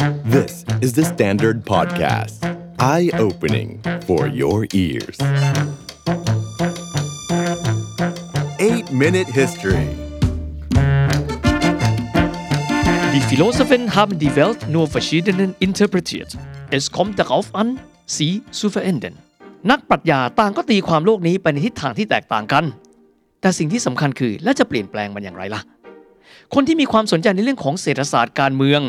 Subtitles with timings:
[0.00, 2.40] This is the Standard Podcast.
[2.78, 5.18] Eye-opening for your ears.
[8.58, 9.88] 8-Minute History
[13.12, 16.38] Die Philosophen haben die Welt nur verschiedenen interpretiert.
[16.70, 19.16] Es kommt darauf an, sie zu verändern.
[19.70, 22.64] นักปรัชญาต่างก็ตีความโลกนี้ไปในทิศทางที่แตกต่างกัน
[23.40, 25.62] แต่สิ่งที่สำคัญคือแล้วจะเปลี่ยนแปลงมันอย่างไรล่ะ
[26.54, 28.82] คนที่มีความสนใจในเรื่องของเศรษฐศาสตร์การเมือง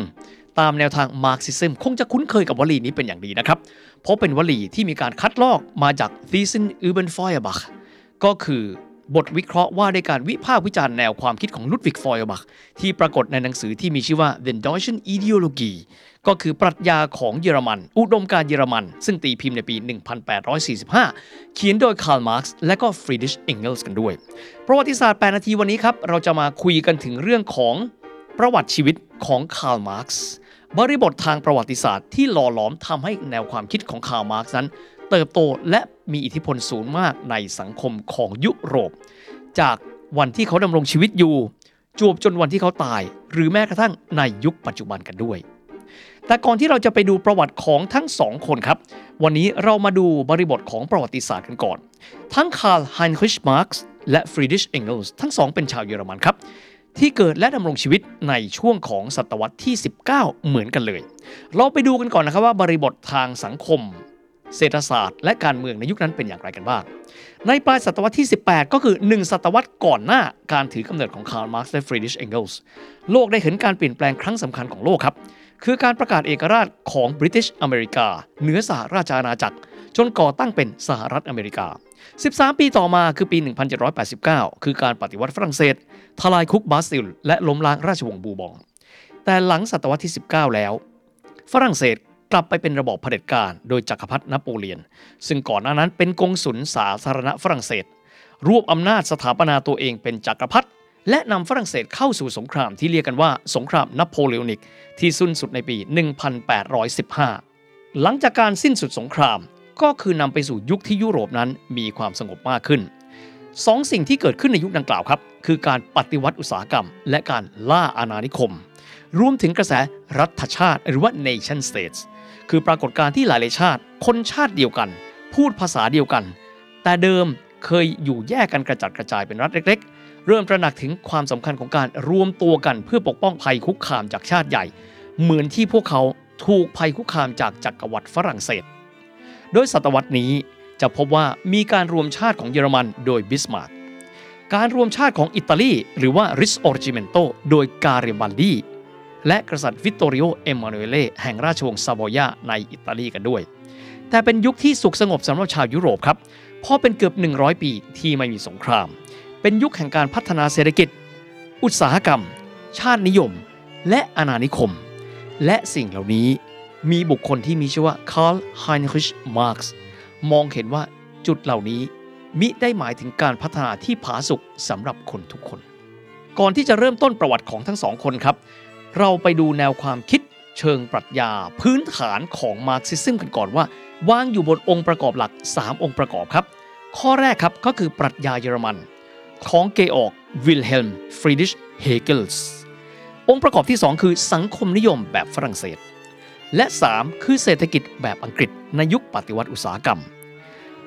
[0.60, 3.58] ตามแนวทาง Marxism คงจะคุ้นเคยกับวลีนี้เป็นอย่างดีนะครับ
[4.02, 7.38] เพราะเป็นวลีที่มีการคัดลอกมาจาก t h e s e n u b e n f e u e
[7.40, 7.62] r b a c h
[8.24, 8.64] ก็คือ
[9.14, 12.42] บทวิเคราะห์ว่าด้วยการวิพากษ์วิจารณ์แนวความคิดของลุดวิกฟอยบัก
[12.80, 15.78] ที่ปรากฏในหนังสือที่มีชื่อว่า Die deutsche Ideologie
[16.26, 19.74] ก็คือปรัชญาของเยอรมัน อุดมการณ์เยอรมัน ซึ่งตีพิมพ์ในปี
[20.66, 24.12] 1845 เขียนโดยคาร์ลมาร์กซ์และก็ฟรีดิชเองเกิลส์กันด้วย
[24.66, 27.74] ประวัติศาสตร์ 8 นาทีวันนี้ครับ เราจะมาคุยกันถึงเรื่องของ
[28.38, 28.94] ประวัติชีวิต
[29.26, 30.26] ของคาร์ลมาร์กซ์
[30.78, 34.66] บริบททางประวัติศาสตร์ที่หล่อหลอมทำให้แนวความคิดของคาร์ลมาร์กซ์นั้น
[35.10, 35.38] เติบโต
[35.70, 35.80] และ
[36.12, 38.90] มีอิทธิพลสูงมากในสังคมของยุโรป
[39.60, 39.76] จาก
[40.18, 41.36] วันที่เขาดำรงชีวิตอยู่
[42.00, 45.38] จวบจนวันที่เขาตาย หรือแม้กระทั่งในยุคปัจจุบันกันด้วย
[46.26, 48.78] แต่ก่อนที่เราจะไปดูประวัติของทั้งสองคนครับ
[49.22, 51.78] วันนี้เรามาดูบริบทของประวัติศาสตร์กันก่อน
[52.34, 56.36] ทั้งคาร์ลไฮน์ริชมาร์กส์และฟรีดิชเองเกิลส์ทั้งสองเป็นชาวเยอรมันครับ
[56.98, 59.74] ที่เกิดและดำรงชีวิตในช่วงของศตวรรษที่
[60.10, 61.00] 19 เหมือนกันเลย
[61.56, 63.80] เราไปดูกันก่อนนะครับว่าบริบททางสังคม
[64.56, 66.82] เศรษฐศาสตร์ และการเมืองในยุคนั้นเป็นอย่างไรกันบ้าง
[67.46, 70.20] ในปลายศตวรรษที่ 18 ก็คือ 1 ศตวรรษก่อนหน้า
[70.52, 72.58] การถือกำเนิดของคาร์ลมาร์กซ์และฟรีดิชเองเกิลส์
[73.12, 75.14] โลกได้เห็นการเปลี่ยนแปลงครั้งสำคัญของโลกครับ
[75.64, 78.06] คือการประกาศเอกราชของบริเตนอเมริกา
[78.42, 79.56] เหนือสหราชอาณาจักร
[79.96, 81.66] จนก่อตั้งเป็นสหรัฐอเมริกา
[82.10, 83.38] 13 ปีต่อมาคือปี
[84.00, 85.74] 1789 คือการปฏิวัติฝรั่งเศส
[86.20, 88.54] ทลายคุกบาสติล และล้มล้างราชวงศ์บูบอง
[89.24, 90.72] แต่หลังศตวรรษที่ 19 แล้ว
[91.52, 91.96] ฝรั่งเศส
[92.32, 94.80] กลับไปเป็นระบอบเผด็จการ โดยจักรพรรดินโปเลียน
[95.26, 97.84] ซึ่งก่อนหน้านั้นเป็นกงสุลสาธารณฝรั่งเศส
[98.48, 100.68] รวบอำนาจสถาปนาตัวเองเป็นจักรพรรดิ
[101.10, 104.60] และนำฝรั่งเศสเข้าสู่สงครามที่เรียกกันว่าสงครามนโปเลียนิก
[104.98, 105.76] ที่สิ้นสุดในปี
[107.08, 109.38] 1815 หลังจากการสิ้นสุดสงคราม
[109.82, 112.80] ก็คือนำไปสู่ยุคที่ยุโรปนั้นมีความสงบมากขึ้น
[113.66, 118.52] สองสิ่งที่เกิดขึ้นในยุคดังกล่าวครับ คือการปฏิวัติอุตสาหกรรม และการล่าอาณานิคม
[119.18, 119.72] รวมถึงกระแส
[120.18, 121.98] รัฐชาติหรือว่า nation states
[122.50, 124.88] คือปรากฏการณ์ที่หลายๆชาติ คนชาติเดียวกัน
[125.34, 126.24] พูดภาษาเดียวกัน
[126.82, 127.26] แต่เดิม
[127.64, 134.64] เคยอยู่แยกกันกระจัดกระจายเป็นรัฐเล็ก ๆ เริ่มตระหนักถึงความสำคัญของการรวมตัวกันเพื่อปกป้องภัยคุกคามจากชาติใหญ่
[135.22, 136.02] เหมือนที่พวกเขา
[136.46, 138.64] ถูกภัยคุกคามจากจักรวรรดิฝรั่งเศส
[139.52, 140.30] โดยศตวรรษนี้
[140.80, 143.70] จะพบว่ามีการรวมชาติของเยอรมันโดยบิสมาร์ก
[144.54, 147.16] การรวมชาติของอิตาลีหรือว่า Risorgimento
[147.50, 148.52] โดยการิบัลดี
[149.26, 153.42] และกษัตริย์วิตโตริโอเอมมานูเอเลแห่งราชวงศ์ซาโวยาในอิตาลีกันด้วย
[154.10, 156.16] แต่เป็นยุคที่สุขสงบสำหรับชาวยุโรปครับ
[156.60, 158.88] เพราะเป็นเกือบ 100 ปีที่ไม่มีสงคราม
[159.42, 160.88] เป็นยุคแห่งการพัฒนาเศรษฐกิจ
[161.62, 162.22] อุตสาหกรรม
[162.78, 163.32] ชาตินิยม
[163.88, 164.70] และอาณานิคม
[165.44, 166.28] และสิ่งเหล่านี้
[166.90, 169.72] มีบุคคลที่มีชื่อว่าคาร์ลไฮน์ริชมาร์กส์
[170.30, 170.82] มองเห็นว่า
[171.26, 171.82] จุดเหล่านี้
[172.40, 175.60] มิได้หมายถึงการพัฒนาที่ผาสุกสำหรับคนทุกคน
[176.38, 178.36] ก่อนที่จะเริ่มต้นประวัติของทั้งสองคนครับ
[178.98, 180.20] เราไปดูแนวความคิด
[180.58, 183.64] เชิงปรัชญาพื้นฐานของ Marxism กันก่อนว่า
[184.10, 186.44] วางอยู่บนองค์ประกอบหลัก 3 องค์ประกอบครับ
[186.98, 188.76] ข้อแรกครับก็คือปรัชญาเยอรมัน
[189.48, 190.12] ของเกออร์ก
[190.46, 190.88] วิลเฮล์ม
[191.18, 191.50] ฟรีดริช
[191.82, 192.46] เฮเกล
[193.28, 195.78] องค์ประกอบที่ 2 คือสังคมนิยมแบบฝรั่งเศส
[196.56, 200.00] และ 3 คือเศรษฐกิจแบบอังกฤษในยุคปฏิวัติอุตสาหกรรม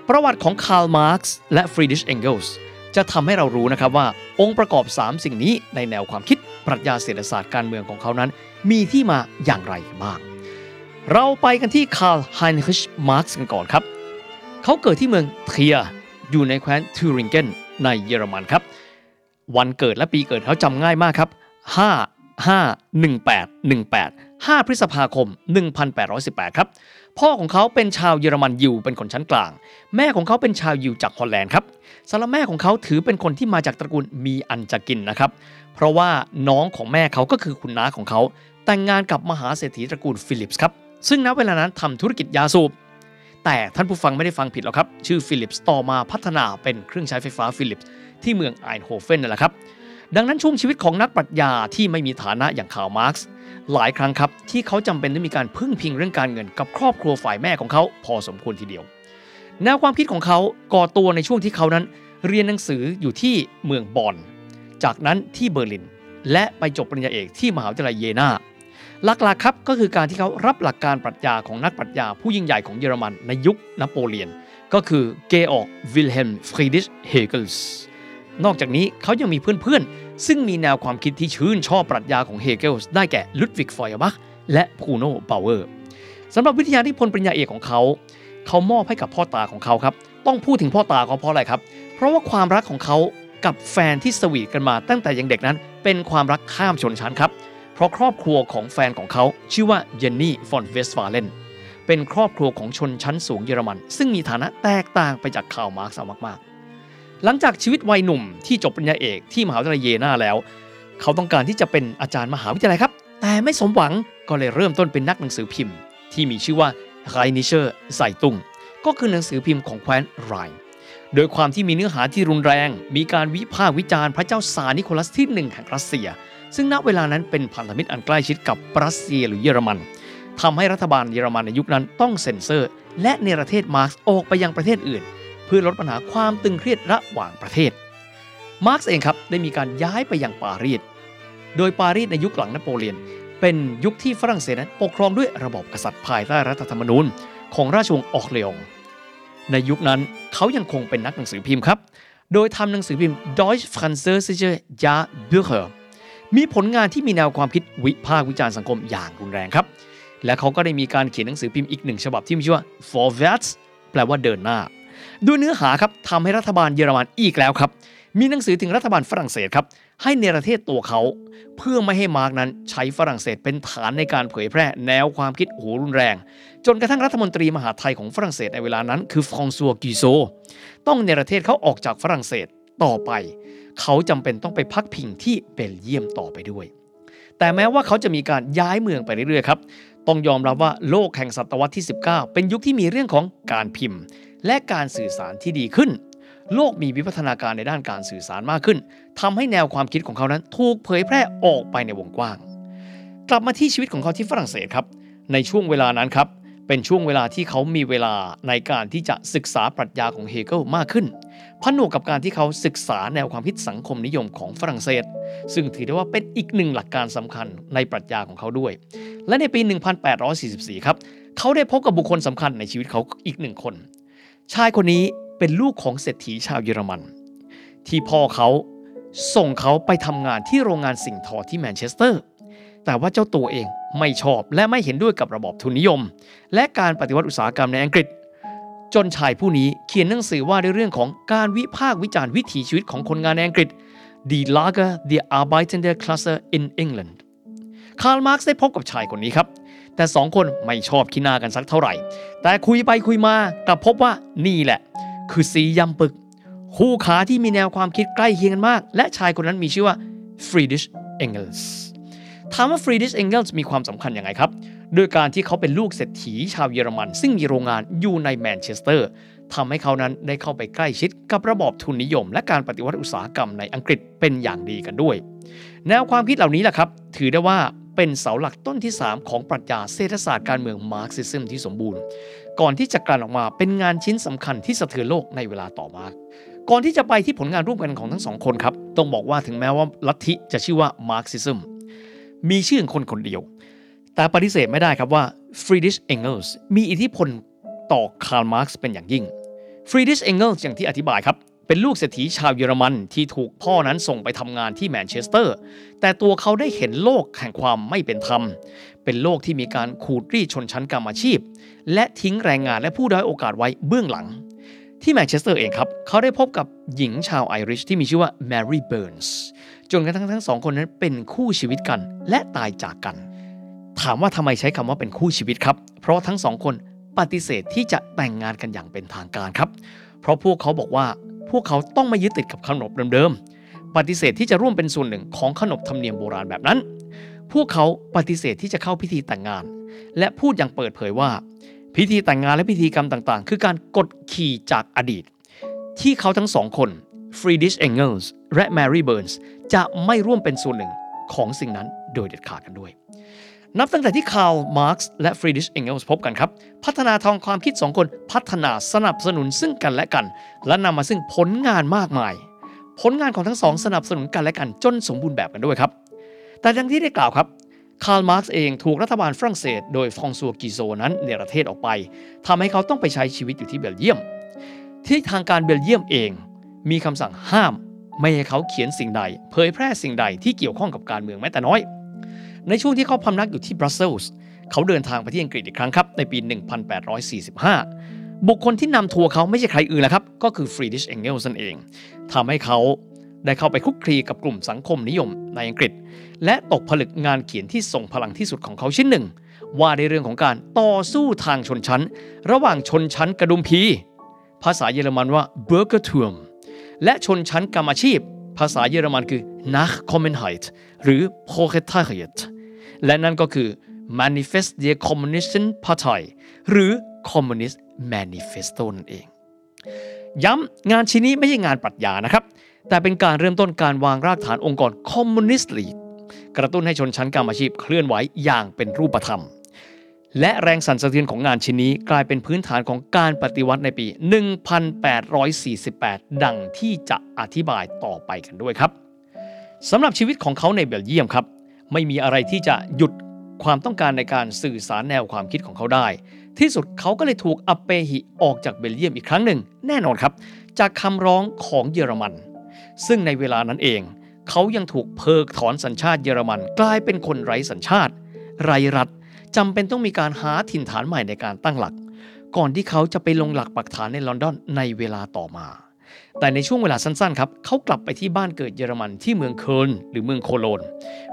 [0.09, 2.53] ประวัติของคาร์ลมาร์กซ์และฟรีดริชเองเกิลส์
[2.95, 4.07] จะทำให้เรารู้นะครับว่า
[4.39, 8.29] องค์ประกอบ 3 สิ่งนี้ในแนวความคิดปรัชญาเศรษฐศาสตร์การเมืองของเขานั้น
[8.69, 10.19] มีที่มาอย่างไรบ้าง
[11.13, 13.83] เราไปกันที่คาร์ลไฮน์ริชมาร์กซ์กันก่อนครับ
[14.63, 15.77] เขาเกิดที่เมืองเทรียร์
[16.31, 17.47] อยู่ในแคว้นทูริงเกน
[17.83, 18.61] ในเยอรมันครับ
[19.57, 21.29] วันเกิดและปีเกิดเขาจำง่ายมากครับ
[21.77, 22.59] 5 5
[23.03, 25.27] 18 18 5 พฤษภาคม
[25.93, 26.67] 1818 ครับ
[27.19, 29.51] พ่อของเขาเป็นชาวเยอรมันยิวเป็นคนชั้นกลาง
[29.95, 31.63] แม่ของเขาเป็นชาวยิวจากฮอลแลนด์ครับ
[32.09, 35.31] สำหรับแม่ของเขาถือเป็นคนที่มาจากตระกูลมีอันจะกินนะครับ
[35.75, 36.09] เพราะว่า
[36.49, 38.21] น้องของแม่เขาก็คือคุณน้าของเขา
[38.65, 40.71] แต่งงานกับมหาเศรษฐีตระกูลฟิลิปส์ครับ
[41.07, 42.71] ซึ่งณเวลานั้นทำธุรกิจยาสูบ
[43.45, 47.87] แต่ท่านผู้ฟังไม่ได้ฟังผิดหรอกครับ ชื่อฟิลิปส์ต่อมาพัฒนาเป็นเครื่องใช้ไฟฟ้าฟิลิปส์
[48.23, 49.51] ที่เมืองไอน์โฮเฟนนั่นแหละครับ
[50.15, 53.25] ดังนั้นช่วงชีวิตของนักปรัชญาที่ไม่มีฐานะอย่างคาร์ลมาร์กซ์
[53.73, 58.83] หลายครั้งครับ ที่เขาจำเป็นต้องมีการพึ่งพิงเรื่องการเงิน กับครอบครัวฝ่ายแม่ของเขาพอสมควรทีเดียว
[59.63, 60.39] แนวความคิดของเขา
[60.73, 61.83] ก่อตัวในช่วงที่เขานั้น
[62.27, 63.35] เรียนหนังสืออยู่ที่
[63.65, 64.15] เมืองบอน
[64.83, 65.85] จากนั้นที่เบอร์ลิน
[66.31, 68.29] และไปจบปริญญาเอกที่มหาวิทยาลัยเยนา
[69.03, 74.29] หลักๆครับก็คือการที่เขารับหลักการปรัชญาของนักปรัชญาผู้ยิ่งใหญ่ของเยอรมันในยุคนโปเลียน
[74.73, 77.65] ก็คือเกออร์กวิลเฮล์มฟรีดริชเฮเกล
[78.45, 84.15] นอกจากนี้เขายังมีเพื่อนๆ ซึ่งมีแนวความคิดที่ชื่นชอบปรัชญาของเฮเกลได้แก่ลุดวิกฟอยเออร์บัค
[84.53, 85.67] และบรูโนเบาเออร์
[86.35, 87.81] สำหรับวิทยานิพนธ์ปริญญาเอกของเขา
[88.47, 89.93] เขามอบให้กับพ่อตาของเขาครับ
[90.25, 91.59] ต้องพูดถึงพ่อตาเขาเพราะอะไรครับ
[91.95, 92.97] เพราะว่าความรักของเขา
[93.45, 97.31] กับแฟนที่สวีทกันมาตั้งแต่ยังเด็กนั้น เป็นความรักข้ามชนชั้นครับ
[97.73, 99.23] เพราะครอบครัวของแฟนของเขา
[99.53, 101.27] ชื่อว่าเยนนี่ฟอนเวสต์ฟาเลน
[101.87, 106.54] เป็นครอบครัวของชนชั้นสูงเยอรมัน ซึ่งมีฐานะแตกต่างไปจากคาร์ลมาร์กซ์มากๆ
[107.25, 110.35] หลังจากชีวิตวัยหนุ่มที่จบปริญญาเอกที่มหาวิทยาลัยเยนาแล้ว
[111.01, 112.91] เขาต้องการที่จะเป็นอาจารย์มหาวิทยาลัยครับ
[113.21, 113.93] แต่ไม่สมหวัง
[114.29, 115.75] ก็เลยเริ่มต้นเป็นนักหนังสือพิมพ์
[116.13, 116.69] ที่มีชื่อว่า
[117.09, 118.35] Rheinische Zeitung
[118.85, 120.57] ก็คือหนังสือพิมพ์ของแคว้นไรน์
[121.15, 126.07] โดยความที่มีเนื้อหาที่รุนแรง มีการวิพากษ์วิจารณ์พระเจ้าซาร์นิโคลัสที่หนึ่งแห่งรัสเซีย
[126.55, 129.77] ซึ่งณเวลานั้นเป็นพันธมิตรอันใกล้ชิดกับปรัสเซียหรือเยอรมัน
[130.41, 132.69] ทำให้รัฐบาลเยอรมันในยุคนั้นต้องเซ็นเซอร์
[133.01, 135.03] และเนรเทศมาร์กซ์ออกไปยังประเทศอื่น
[135.45, 137.71] เพื่อลดปัญหาความตึงเครียดระหว่างประเทศ
[138.65, 140.81] มาร์กซ์เองครับได้มีการย้ายไปยังปารีส
[141.57, 142.95] โดยปารีสในยุคหลังนโปเลียน
[143.41, 143.55] เป็น
[143.85, 147.05] ยุคที่ฝรั่งเศสนั้นปกครองด้วยระบอบกษัตริย์ภายใต้รัฐธรรมนูญ
[147.55, 148.55] ของราชวงศ์ออกเลอง
[149.51, 149.99] ในยุคนั้น
[150.33, 151.77] เขายังคงเป็นนักหนังสือพิมพ์ครับ
[152.33, 154.51] โดยทำหนังสือพิมพ์ Deutsch Französische
[154.83, 155.65] Jahrbucher
[156.35, 159.65] มีผลงานที่มีแนวความคิดวิพากษ์วิจารณ์สังคมอย่างรุนแรงครับ
[160.25, 163.49] และเขาก็ได้มีการเขียนหนังสือพิมพ์อีกหนึ่งฉบับที่มีชื่อว่า Vorwärts
[163.91, 164.59] แปลว่าเดินหน้า
[165.25, 167.69] ด้วยเนื้อหาครับทำให้รัฐบาลเยอรมันอีกแล้วครับ
[168.19, 169.65] มีหนังสือถึงรัฐบาลฝรั่งเศสครับ
[170.03, 171.01] ให้เนรเทศตัวเขา
[171.57, 176.15] เพื่อไม่ให้มาร์กนั้นใช้ฝรั่งเศสเป็นฐานในการเผยแพร่แนวความคิดโหรุนแรง
[176.65, 180.03] จนกระทั่งรัฐมนตรีมหาไทยของฝรั่งเศสในเวลานั้น คือฟรองซัวกิโซ
[180.87, 182.47] ต้องเนรเทศเขาออกจากฝรั่งเศส
[182.83, 183.11] ต่อไป
[183.81, 186.65] เขาจำเป็นต้องไปพักพิงที่เบลเยียมต่อไปด้วย
[187.39, 189.59] แต่แม้ว่าเขาจะมีการย้ายเมืองไปเรื่อยๆครับ
[190.07, 194.01] ต้องยอมรับว่าโลกแห่งศตวรรษที่ 19 เป็นยุคที่มีเรื่องของการพิมพ์
[194.45, 195.89] และการสื่อสารที่ดีขึ้น
[196.55, 198.77] โลกมีวิวัฒนาการในด้านการสื่อสารมากขึ้น
[199.21, 202.37] ทำให้แนวความคิดของเขานั้นถูกเผยแพร่ออกไปในวงกว้าง
[203.29, 204.85] กลับมาที่ชีวิตของเขาที่ฝรั่งเศสครับ
[205.33, 206.27] ในช่วงเวลานั้นครับ
[206.67, 208.13] เป็นช่วงเวลาที่เขามีเวลา
[208.47, 211.05] ในการที่จะศึกษาปรัชญาของเฮเกลมากขึ้น
[211.63, 215.03] ผนวกกับการที่เขาศึกษาแนวความคิดสังคมนิยมของฝรั่งเศส
[215.53, 218.71] ซึ่งถือได้ว่าเป็นอีกหนึ่งหลักการสำคัญในปรัชญาของเขาด้วย
[219.27, 219.59] และในปี
[220.23, 220.97] 1844 ครับ
[221.37, 223.73] เขาได้พบกับบุคคลสำคัญในชีวิตเขาอีกหนึ่งคน
[224.53, 225.03] ชายคนนี้
[225.39, 227.01] เป็นลูกของเศรษฐีชาวเยอรมัน
[227.87, 228.49] ที่พ่อเขา
[229.35, 232.21] ส่งเขาไปทำงานที่โรงงานสิ่งทอที่แมนเชสเตอร์
[232.85, 233.67] แต่ว่าเจ้าตัวเอง
[233.99, 236.01] ไม่ชอบและไม่เห็นด้วยกับระบอบทุนนิยม
[236.53, 238.07] และการปฏิวัติอุตสาหกรรมในอังกฤษ
[238.93, 243.69] จนชายผู้นี้เขียนหนังสือว่าด้วยเรื่องของการวิพากษ์วิจารณ์วิถีชีวิตของคนงานในอังกฤษ
[244.31, 247.15] Die Lage der arbeitenden Klasse in England
[248.01, 249.47] คาร์ลมาร์กซ์ได้พบกับชายคนนี้ครับ
[249.95, 251.93] แต่สองคนไม่ชอบขี้หน้ากันสักเท่าไหร่
[252.43, 253.35] แต่คุยไปคุยมา
[253.67, 254.11] กลับพบว่า
[254.45, 254.79] นี่แหละ
[255.31, 256.13] คือซี้ย่ำปึ้ก
[256.77, 259.95] คู่ขาที่มีแนวความคิดใกล้เคียงกันมาก และชายคนนั้นมีชื่อว่า
[260.47, 260.85] Friedrich
[261.25, 261.59] Engels
[262.53, 264.49] ถามว่า Friedrich Engels มีความสำคัญยังไงครับ
[264.95, 269.07] โดยการที่เขาเป็นลูกเศรษฐีชาวเยอรมัน ซึ่งมีโรงงานอยู่ในแมนเชสเตอร์
[269.53, 275.15] ทำให้เขานั้นได้เข้าไปใกล้ชิดกับระบอบทุนนิยม และการปฏิวัติอุตสาหกรรมในอังกฤษเป็นอย่างดีกันด้วย
[275.87, 277.57] แนวความคิดเหล่านี้แหละครับ ถือได้ว่า
[277.95, 281.99] เป็นเสาหลักต้นที่ 3 ของปรัชญาเศรษฐศาสตร์การเมืองมาร์กซิซึมที่สมบูรณ์
[282.59, 286.05] ก่อนที่จะกลั่นออกมาเป็นงานชิ้นสำคัญที่สะเทือนโลกในเวลาต่อมา
[286.69, 291.59] ก่อนที่จะไปที่ผลงานร่วมกันของทั้งสองคนครับ ต้องบอกว่าถึงแม้ว่าลัทธิจะชื่อว่ามาร์กซิซึม
[292.49, 293.41] มีชื่อคนคนเดียว
[294.15, 295.23] แต่ปฏิเสธไม่ได้ครับว่า
[295.63, 297.27] ฟรีดริชเองเกิลส์มีอิทธิพล
[297.91, 299.23] ต่อคาร์ลมาร์กซ์เป็นอย่างยิ่ง
[299.89, 301.35] ฟรีดริชเองเกิลส์อย่างที่อธิบายครับ
[301.67, 305.55] เป็นลูกเศรษฐีชาวเยอรมันที่ถูกพ่อนั้นส่งไปทำงานที่แมนเชสเตอร์
[306.01, 308.43] แต่ตัวเขาได้เห็นโลกแห่งความไม่เป็นธรรม
[309.03, 311.39] เป็นโลกที่มีการขูดรีดชนชั้นกรรมอาชีพ
[311.93, 314.27] และทิ้งแรงงานและผู้ด้อยโอกาสไว้เบื้องหลัง
[315.03, 319.35] ที่แมนเชสเตอร์เองครับ เขาได้พบกับหญิงชาวไอริชที่มีชื่อว่าแมรี่เบิร์นส์
[319.91, 323.15] จนกระทั่งทั้งสองคนนั้นเป็นคู่ชีวิตกัน และตายจากกัน
[324.01, 326.75] ถามว่าทำไมใช้คำว่าเป็นคู่ชีวิตครับ เพราะทั้งสองคน
[327.17, 329.69] ปฏิเสธที่จะแต่งงานกันอย่างเป็นทางการครับ
[330.21, 331.05] เพราะพวกเขาบอกว่า
[331.51, 336.79] พวกเขาต้องไม่ยึดติดกับขนบเดิมๆ ปฏิเสธที่จะร่วมเป็นส่วนหนึ่งของขนบธรรมเนียมโบราณแบบนั้น
[337.53, 337.85] พวกเขา
[338.15, 339.63] ปฏิเสธที่จะเข้าพิธีแต่งงาน
[340.17, 341.29] และพูดอย่างเปิดเผยว่า
[341.95, 345.23] พิธีแต่งงานและพิธีกรรมต่างๆ คือการกดขี่จากอดีต
[346.01, 346.89] ที่เขาทั้งสองคน
[347.39, 349.37] ฟรีดริชเองเกิลส์และแมรี่เบิร์นส์
[349.73, 350.91] จะไม่ร่วมเป็นส่วนหนึ่ง
[351.33, 352.91] ของสิ่งนั้นโดยเด็ดขาดกันด้วย
[353.79, 356.49] นับตั้งแต่ที่คาร์ลมาร์กซ์และฟรีดริชเองเกิลส์พบกันครับ
[356.85, 360.25] พัฒนาทางความคิดสองคนพัฒนาสนับสนุนซึ่งกันและกัน
[360.67, 362.33] และนำมาซึ่งผลงานมากมาย
[363.01, 365.91] ผลงานของทั้งสองสนับสนุนกันและกันจนสมบูรณ์แบบกันด้วยครับ
[366.61, 367.47] แต่ดังที่ได้กล่าวครับ
[368.05, 371.89] คาร์ลมาร์กซ์เองถูกรัฐบาลฝรั่งเศส โดยฟรองซัวกีโซนั้นเนรเทศออกไป
[372.47, 374.19] ทำให้เขาต้องไปใช้ชีวิตอยู่ที่เบลเยียม
[375.07, 376.31] ที่ทางการเบลเยียมเอง
[376.89, 377.73] มีคำสั่งห้าม
[378.21, 381.79] ไม่ให้เขาเขียนสิ่งใด เผยแพร่สิ่งใดที่เกี่ยวข้องกับการเมืองแม้แต่น้อย
[382.69, 384.29] ในช่วงที่เขาพำนักอยู่ที่บรัสเซลส์
[384.71, 386.37] เขาเดินทางไปที่อังกฤษอีกครั้งครับในปี
[387.63, 391.75] 1845 บุคคลที่นำทัวร์เขาไม่ใช่ใครอื่นแล้วครับ ก็คือฟรีดริชเองเกิลส์นั่นเอง
[392.33, 392.77] ทำให้เขา
[393.45, 395.91] ได้เข้าไปคลุกคลีกับกลุ่มสังคมนิยมในอังกฤษ
[396.45, 399.25] และตกผลึกงานเขียนที่ทรงพลังที่สุดของเขาชิ้นหนึ่ง
[399.79, 402.01] ว่าในเรื่องของการต่อสู้ทางชนชั้น
[402.51, 403.81] ระหว่างชนชั้นกระดุมพี
[404.63, 406.33] ภาษาเยอรมันว่า b u r g e r t u m
[407.03, 408.19] และชนชั้นกรรมอาชีพ
[408.57, 409.41] ภาษาเยอรมันคือ
[409.75, 410.63] Nachkommenheit
[411.03, 412.35] หรือ Proletariat
[413.05, 413.69] และนั่นก็คือ
[414.19, 416.21] Manifest der Kommunisten Partei
[416.69, 416.91] หรือ
[417.31, 417.77] Communist
[418.13, 419.25] Manifesto นั่นเอง
[420.43, 422.43] ย้ำงานชิ้นนี้ไม่ใช่งานปรัชญานะครับ
[422.89, 425.95] แต่เป็นการเริ่มต้นการวางรากฐานองค์กรคอมมิวนิสต์ลีก
[426.57, 429.41] กระตุ้นให้ชนชั้นกรรมอาชีพเคลื่อนไหวอย่างเป็นรูปธรรม
[430.39, 434.07] และแรงสั่นสะเทือนของงานชิ้นนี้กลายเป็นพื้นฐานของการปฏิวัติในปี
[435.65, 438.91] 1848 ดังที่จะอธิบายต่อไปกันด้วยครับ
[439.89, 441.45] สำหรับชีวิตของเขาในเบลเยียมครับ
[441.93, 443.11] ไม่มีอะไรที่จะหยุด
[443.63, 446.07] ความต้องการในการสื่อสารแนวความคิดของเขาได้
[446.59, 450.33] ที่สุดเขาก็เลยถูกอัปเปหิออกจากเบลเยียมอีกครั้งหนึ่ง แน่นอนครับ
[450.79, 452.33] จากคำร้องของเยอรมัน
[453.07, 454.01] ซึ่งในเวลานั้นเอง
[454.49, 458.13] เขายังถูกเพิกถอนสัญชาติเยอรมัน กลายเป็นคนไร้สัญชาติ
[458.63, 459.07] ไร้รัฐ
[459.55, 461.93] จำเป็นต้องมีการหาถิ่นฐานใหม่ในการตั้งหลัก
[462.57, 465.67] ก่อนที่เขาจะไปลงหลักปักฐานในลอนดอนในเวลาต่อมา
[466.39, 470.81] แต่ในช่วงเวลาสั้นๆครับเขากลับไปที่บ้านเกิดเยอรมันที่เมืองเคิร์นหรือเมืองโคโลน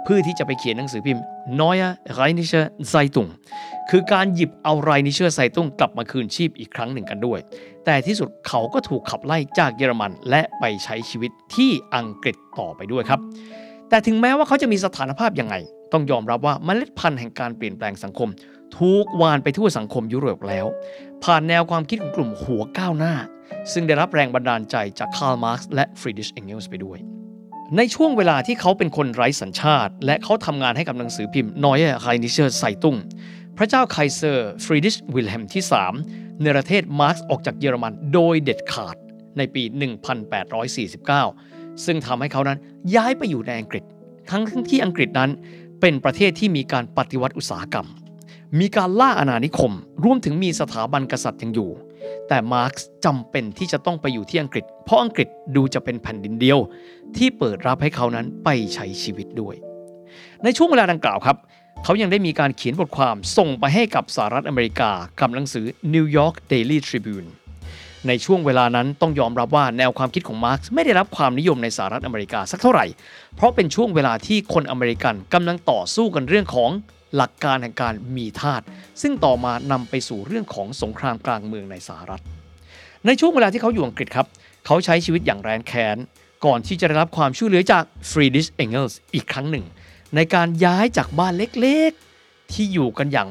[0.05, 1.25] เพื่อที่จะไปเขียนหนังสือพิมพ์
[1.61, 2.63] Neue Rheinische
[2.93, 3.31] Zeitung
[3.91, 7.39] คือการหยิบเอาไรนิเชอร์ไซตุงกลับมาคืนชีพอีกครั้งหนึ่งกันด้วย
[7.85, 13.21] แต่ที่สุดเขาก็ถูกขับไล่จากเยอรมัน และไปใช้ชีวิตที่อังกฤษต่อไปด้วยครับ
[13.89, 15.55] แต่ถึงแม้ว่าเขาจะมีสถานภาพยังไง
[15.93, 18.29] ต้องยอมรับว่าเมล็ดพันธุ์แห่งการเปลี่ยนแปลงสังคม
[18.79, 20.67] ถูกหว่านไปทั่วสังคมยุโรปแล้ว
[21.25, 23.15] ผ่านแนวความคิดของกลุ่มหัวก้าวหน้า
[23.73, 26.99] ซึ่งได้รับแรงบันดาลใจจากคาร์ลมาร์กซ์และฟรีดริชเองเกิลส์ไปด้วย
[27.77, 32.99] ในช่วงเวลาที่เขาเป็นคนไร้สัญชาติ และเขาทำงานให้กับหนังสือพิมพ์ Neue Rheinische Zeitung
[33.59, 35.65] พระเจ้าไคเซอร์ฟรีดริชวิลเฮล์มที่
[36.03, 38.97] 3 เนรเทศมาร์กซ์ออกจากเยอรมันโดยเด็ดขาด
[39.39, 39.63] ในปี
[40.93, 42.59] 1849 ซึ่งทำให้เขานั้น
[42.95, 43.85] ย้ายไปอยู่ในอังกฤษ
[44.31, 45.31] ทั้งที่อังกฤษนั้น
[45.81, 47.87] เป็นประเทศที่มีการปฏิวัติอุตสาหกรรม
[48.61, 49.73] มีการล่าอาณานิคม
[50.05, 51.71] รวมถึงมีสถาบันกษัตริย์ยังอยู่
[52.29, 56.59] แต่มาร์กซ์จำเป็นที่จะต้องไปอยู่ที่อังกฤษ เพราะอังกฤษดูจะเป็นแผ่นดินเดียว
[57.17, 59.55] ที่เปิดรับให้เขานั้นไปใช้ชีวิตด้วย
[60.45, 61.37] ในช่วงเวลาดังกล่าวครับ
[61.85, 64.91] เขายังได้มีการเขียนบทความส่งไปให้กับสหรัฐอเมริกา
[65.21, 67.29] กับหนังสือ New York Daily Tribune
[68.09, 72.87] ในช่วงเวลานั้นต้องยอมรับว่าแนวความคิดของมาร์กซ์ไม่ได้รับความนิยมในสหรัฐอเมริกาสักเท่าไหร่
[73.37, 76.71] เพราะเป็นช่วงเวลาที่คนอเมริกันกำลังต่อสู้กันเรื่องของ
[77.17, 78.63] หลักการแห่งการมีทาส
[79.03, 82.23] ซึ่งต่อมานำไปสู่เรื่องของสงครามกลางเมืองในสหรัฐ
[83.07, 84.27] ในช่วงเวลาที่เขาอยู่อังกฤษครับ
[84.67, 85.97] เขาใช้ชีวิตอย่างแรนแค้น
[86.45, 89.65] ก่อนที่จะได้รับความช่วยเหลือจากฟรีดริชเองเกลส์อีกครั้งหนึ่ง
[90.17, 93.29] ในการย้ายจากบ้านเล็กๆ ที่อยู่กันอย่าง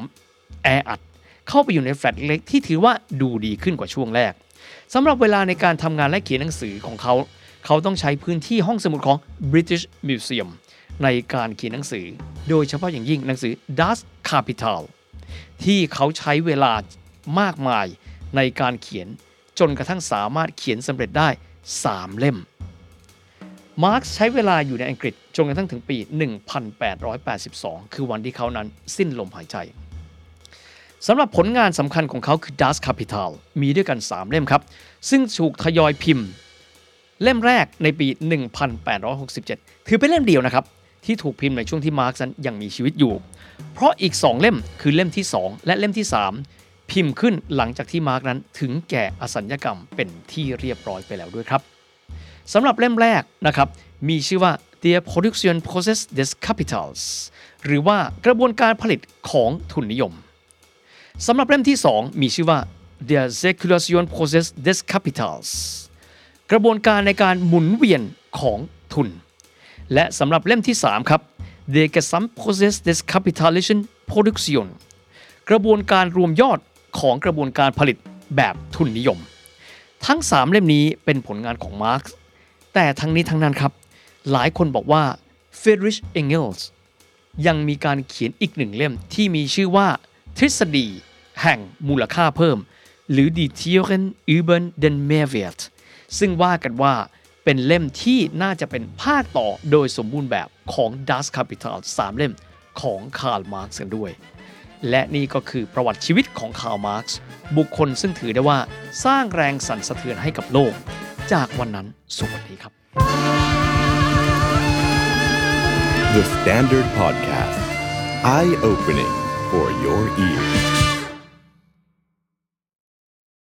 [0.64, 1.00] แออัด
[1.48, 4.34] เข้าไปอยู่ในแฟลตเล็กที่ถือว่าดูดีขึ้นกว่าช่วงแรก
[4.94, 7.14] สำหรับเวลาในการทำงานและเขียนหนังสือของเขา
[7.66, 9.18] เขาต้องใช้พื้นที่ห้องสมุดของ
[9.52, 10.50] British Museum
[11.04, 12.06] ในการเขียนหนังสือ
[12.50, 13.98] โดยเฉพาะอย่างยิ่งหนังสือ Das
[14.30, 14.82] Kapital
[15.64, 16.74] ที่เขาใช้เวลา
[17.40, 17.86] มากมาย
[18.36, 19.08] ในการเขียน
[19.60, 21.30] จนกระทั่งสามารถเขียนสำเร็จได้
[21.74, 22.38] 3 เล่ม
[23.84, 25.98] มาร์กใช้เวลาอยู่ในอังกฤษจนกระทั่งถึงปี
[27.16, 28.68] 1882 คือวันที่เขานั้น
[28.98, 29.58] สิ้นลมหายใจ
[31.08, 33.30] สำหรับผลงานสำคัญของเขาคือ Das Kapital
[33.62, 34.62] มีด้วยกัน 3 เล่มครับ
[35.10, 36.28] ซึ่งถูกทยอยพิมพ์
[37.24, 38.08] เล่มแรกในปี
[39.38, 40.66] 1867 ถือเป็นเล่มเดียวนะครับ
[41.06, 43.14] ที่ถูกพิมพ์ในช่วงที่มาร์กนั้นยังมีชีวิตอยู่
[43.74, 46.08] เพราะอีก 2 เล่มคือเล่มที่ 2 และเล่มที่
[46.48, 51.62] 3 พิมพ์ขึ้นหลังจากที่มาร์กนั้นถึงแก่อสัญญกรรมเป็นที่เรียบร้อยไปแล้วด้วยครับ
[52.54, 53.68] สำหรับเล่มแรกนะครับ
[54.10, 54.54] มีชื่อว่า
[54.84, 57.02] The Production Process des Capitals
[57.66, 60.14] หรือว่ากระบวนการผลิตของทุนนิยม
[61.26, 62.60] สำหรับเล่มที่ 2 มีชื่อว่า
[63.10, 65.50] The Circulation Process des Capitals
[66.52, 68.02] กระบวนการในการหมุนเวียน
[68.40, 68.60] ของ
[68.94, 69.08] ทุน
[69.94, 71.22] และสำหรับเล่มที่ 3 ครับ
[71.76, 73.80] The Gesamtprozess des Kapitalischen
[74.10, 74.68] Produktion
[75.50, 76.60] กระบวนการรวมยอด
[77.00, 77.98] ของกระบวนการผลิต
[78.36, 79.20] แบบทุนนิยม
[80.06, 82.04] ทั้ง 3 เล่มนี้เป็นผลงานของมาร์ก
[82.74, 83.72] แต่ทั้งนี้ทั้งนั้นครับ
[84.32, 85.04] หลายคนบอกว่า
[85.58, 86.68] เฟร i ริชเองเกลส์
[87.48, 89.88] ยังมีการเขียนอีกหนึ่งเล่มที่มีชื่อว่า
[90.38, 90.88] ทฤษฎี
[91.42, 92.58] แห่งมูลค่าเพิ่ม
[93.12, 94.04] หรือ Die Theorien
[94.38, 95.60] über den Mehrwert
[96.20, 96.94] ซึ่งว่ากันว่า
[97.44, 102.34] เป็นเล่มที่น่าจะเป็นภาคต่อโดยสมบูรณ์แบบของ Das Kapital 3 เล่ม
[102.82, 104.12] ของคาร์ลมาร์กซ์กันด้วย
[104.90, 107.18] และนี่ก็คือประวัติชีวิตของคาร์ลมาร์กซ์
[107.58, 108.60] บุคคลซึ่งถือได้ว่า
[109.06, 110.74] สร้างแรงสั่นสะเทือนให้กับโลก
[111.34, 112.74] จากวันนั้นสู่วันนี้ครับ
[116.16, 117.62] The Standard Podcast.
[118.38, 119.14] Eye opening
[119.50, 120.71] for your ears.